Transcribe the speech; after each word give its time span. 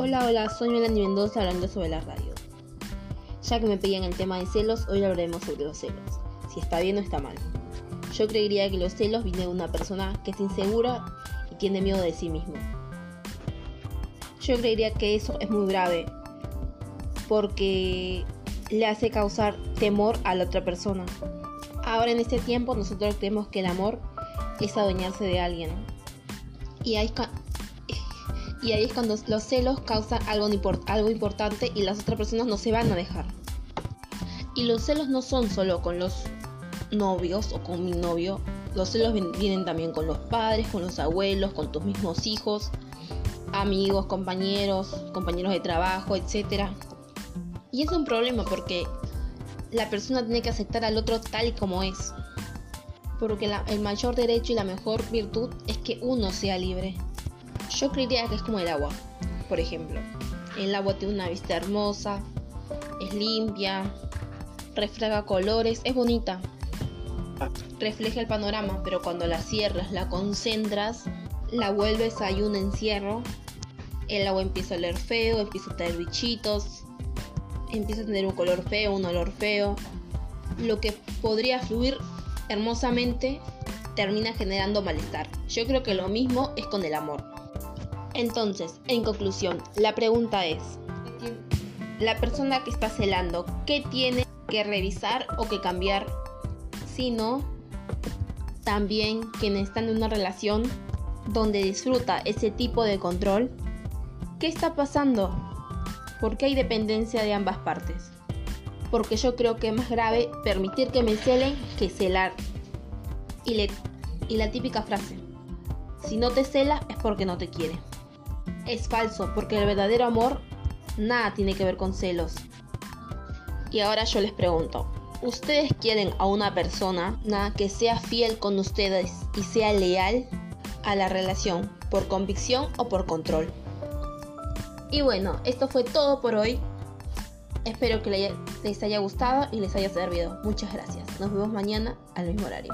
Hola, 0.00 0.26
hola, 0.26 0.48
soy 0.48 0.68
Melanie 0.68 1.02
Mendoza 1.02 1.40
hablando 1.40 1.66
sobre 1.66 1.88
la 1.88 2.00
radio. 2.02 2.32
Ya 3.42 3.58
que 3.58 3.66
me 3.66 3.76
pedían 3.78 4.04
el 4.04 4.14
tema 4.14 4.38
de 4.38 4.46
celos, 4.46 4.86
hoy 4.88 5.02
hablaremos 5.02 5.42
sobre 5.42 5.64
los 5.64 5.76
celos. 5.76 6.20
Si 6.54 6.60
está 6.60 6.78
bien 6.78 6.98
o 6.98 7.00
está 7.00 7.18
mal. 7.18 7.34
Yo 8.14 8.28
creería 8.28 8.70
que 8.70 8.78
los 8.78 8.94
celos 8.94 9.24
vienen 9.24 9.40
de 9.40 9.48
una 9.48 9.72
persona 9.72 10.12
que 10.24 10.30
es 10.30 10.38
insegura 10.38 11.04
y 11.50 11.56
tiene 11.56 11.82
miedo 11.82 12.00
de 12.00 12.12
sí 12.12 12.30
mismo. 12.30 12.54
Yo 14.40 14.56
creería 14.58 14.94
que 14.94 15.16
eso 15.16 15.36
es 15.40 15.50
muy 15.50 15.66
grave 15.66 16.06
porque 17.28 18.24
le 18.70 18.86
hace 18.86 19.10
causar 19.10 19.56
temor 19.80 20.16
a 20.22 20.36
la 20.36 20.44
otra 20.44 20.64
persona. 20.64 21.06
Ahora 21.82 22.12
en 22.12 22.20
este 22.20 22.38
tiempo 22.38 22.76
nosotros 22.76 23.16
creemos 23.16 23.48
que 23.48 23.60
el 23.60 23.66
amor 23.66 23.98
es 24.60 24.76
adueñarse 24.76 25.24
de 25.24 25.40
alguien. 25.40 25.70
Y 26.84 26.94
ahí, 26.94 27.12
y 28.62 28.72
ahí 28.72 28.84
es 28.84 28.92
cuando 28.92 29.16
los 29.26 29.42
celos 29.42 29.80
causan 29.80 30.20
algo, 30.28 30.48
algo 30.86 31.10
importante 31.10 31.70
y 31.74 31.82
las 31.82 32.00
otras 32.00 32.18
personas 32.18 32.46
no 32.46 32.56
se 32.56 32.72
van 32.72 32.90
a 32.90 32.96
dejar. 32.96 33.24
Y 34.54 34.64
los 34.64 34.82
celos 34.82 35.08
no 35.08 35.22
son 35.22 35.48
solo 35.48 35.80
con 35.82 35.98
los 35.98 36.24
novios 36.90 37.52
o 37.52 37.62
con 37.62 37.84
mi 37.84 37.92
novio. 37.92 38.40
Los 38.74 38.90
celos 38.90 39.12
vienen 39.38 39.64
también 39.64 39.92
con 39.92 40.06
los 40.06 40.18
padres, 40.18 40.66
con 40.68 40.82
los 40.82 40.98
abuelos, 40.98 41.52
con 41.52 41.70
tus 41.70 41.84
mismos 41.84 42.26
hijos, 42.26 42.70
amigos, 43.52 44.06
compañeros, 44.06 44.96
compañeros 45.12 45.52
de 45.52 45.60
trabajo, 45.60 46.16
etc. 46.16 46.68
Y 47.70 47.82
es 47.82 47.92
un 47.92 48.04
problema 48.04 48.44
porque 48.44 48.84
la 49.70 49.88
persona 49.90 50.22
tiene 50.24 50.42
que 50.42 50.50
aceptar 50.50 50.84
al 50.84 50.96
otro 50.96 51.20
tal 51.20 51.46
y 51.46 51.52
como 51.52 51.82
es. 51.82 52.12
Porque 53.20 53.52
el 53.68 53.80
mayor 53.80 54.14
derecho 54.14 54.52
y 54.52 54.56
la 54.56 54.64
mejor 54.64 55.08
virtud 55.10 55.50
es 55.66 55.78
que 55.78 55.98
uno 56.02 56.32
sea 56.32 56.58
libre. 56.58 56.96
Yo 57.70 57.90
creería 57.90 58.26
que 58.26 58.34
es 58.34 58.42
como 58.42 58.58
el 58.58 58.68
agua, 58.68 58.90
por 59.48 59.60
ejemplo. 59.60 60.00
El 60.58 60.74
agua 60.74 60.94
tiene 60.94 61.14
una 61.14 61.28
vista 61.28 61.56
hermosa, 61.56 62.20
es 63.00 63.14
limpia, 63.14 63.84
refleja 64.74 65.24
colores, 65.24 65.80
es 65.84 65.94
bonita. 65.94 66.40
Refleja 67.78 68.20
el 68.20 68.26
panorama, 68.26 68.82
pero 68.82 69.00
cuando 69.00 69.26
la 69.26 69.40
cierras, 69.40 69.92
la 69.92 70.08
concentras, 70.08 71.04
la 71.52 71.70
vuelves 71.70 72.20
a 72.20 72.30
un 72.30 72.56
encierro, 72.56 73.22
el 74.08 74.26
agua 74.26 74.42
empieza 74.42 74.74
a 74.74 74.78
oler 74.78 74.96
feo, 74.96 75.38
empieza 75.38 75.72
a 75.72 75.76
tener 75.76 75.96
bichitos, 75.96 76.84
empieza 77.72 78.02
a 78.02 78.06
tener 78.06 78.26
un 78.26 78.32
color 78.32 78.62
feo, 78.68 78.94
un 78.94 79.04
olor 79.04 79.30
feo. 79.30 79.76
Lo 80.58 80.80
que 80.80 80.92
podría 81.22 81.60
fluir 81.60 81.96
hermosamente 82.48 83.40
termina 83.94 84.32
generando 84.32 84.82
malestar. 84.82 85.28
Yo 85.48 85.66
creo 85.66 85.82
que 85.82 85.94
lo 85.94 86.08
mismo 86.08 86.52
es 86.56 86.66
con 86.66 86.84
el 86.84 86.94
amor. 86.94 87.37
Entonces, 88.18 88.80
en 88.88 89.04
conclusión, 89.04 89.62
la 89.76 89.94
pregunta 89.94 90.44
es, 90.44 90.60
la 92.00 92.16
persona 92.16 92.64
que 92.64 92.70
está 92.70 92.88
celando, 92.88 93.46
¿qué 93.64 93.84
tiene 93.92 94.26
que 94.48 94.64
revisar 94.64 95.24
o 95.38 95.48
que 95.48 95.60
cambiar? 95.60 96.04
Si 96.92 97.12
no, 97.12 97.44
también 98.64 99.20
quienes 99.38 99.68
están 99.68 99.88
en 99.88 99.98
una 99.98 100.08
relación 100.08 100.64
donde 101.28 101.62
disfruta 101.62 102.18
ese 102.24 102.50
tipo 102.50 102.82
de 102.82 102.98
control, 102.98 103.52
¿qué 104.40 104.48
está 104.48 104.74
pasando? 104.74 105.30
¿Por 106.20 106.36
qué 106.36 106.46
hay 106.46 106.56
dependencia 106.56 107.22
de 107.22 107.34
ambas 107.34 107.58
partes? 107.58 108.10
Porque 108.90 109.16
yo 109.16 109.36
creo 109.36 109.58
que 109.58 109.68
es 109.68 109.74
más 109.74 109.90
grave 109.90 110.28
permitir 110.42 110.88
que 110.88 111.04
me 111.04 111.14
celen 111.14 111.54
que 111.78 111.88
celar. 111.88 112.32
Y, 113.44 113.68
y 114.28 114.36
la 114.38 114.50
típica 114.50 114.82
frase, 114.82 115.16
si 116.04 116.16
no 116.16 116.30
te 116.30 116.42
cela 116.42 116.84
es 116.88 116.96
porque 116.96 117.24
no 117.24 117.38
te 117.38 117.46
quiere. 117.46 117.78
Es 118.68 118.86
falso, 118.86 119.32
porque 119.34 119.58
el 119.58 119.64
verdadero 119.64 120.04
amor 120.04 120.40
nada 120.98 121.32
tiene 121.32 121.54
que 121.54 121.64
ver 121.64 121.78
con 121.78 121.94
celos. 121.94 122.34
Y 123.70 123.80
ahora 123.80 124.04
yo 124.04 124.20
les 124.20 124.32
pregunto, 124.32 124.86
¿ustedes 125.22 125.72
quieren 125.80 126.12
a 126.18 126.26
una 126.26 126.54
persona 126.54 127.18
que 127.56 127.70
sea 127.70 127.98
fiel 127.98 128.38
con 128.38 128.58
ustedes 128.58 129.12
y 129.36 129.42
sea 129.42 129.72
leal 129.72 130.28
a 130.84 130.94
la 130.96 131.08
relación 131.08 131.70
por 131.90 132.08
convicción 132.08 132.68
o 132.76 132.88
por 132.88 133.06
control? 133.06 133.50
Y 134.90 135.00
bueno, 135.00 135.40
esto 135.44 135.68
fue 135.68 135.84
todo 135.84 136.20
por 136.20 136.34
hoy. 136.34 136.60
Espero 137.64 138.02
que 138.02 138.34
les 138.62 138.82
haya 138.82 138.98
gustado 138.98 139.48
y 139.50 139.60
les 139.60 139.74
haya 139.76 139.90
servido. 139.90 140.38
Muchas 140.44 140.72
gracias. 140.72 141.06
Nos 141.20 141.32
vemos 141.32 141.48
mañana 141.48 141.96
al 142.14 142.26
mismo 142.26 142.46
horario. 142.46 142.72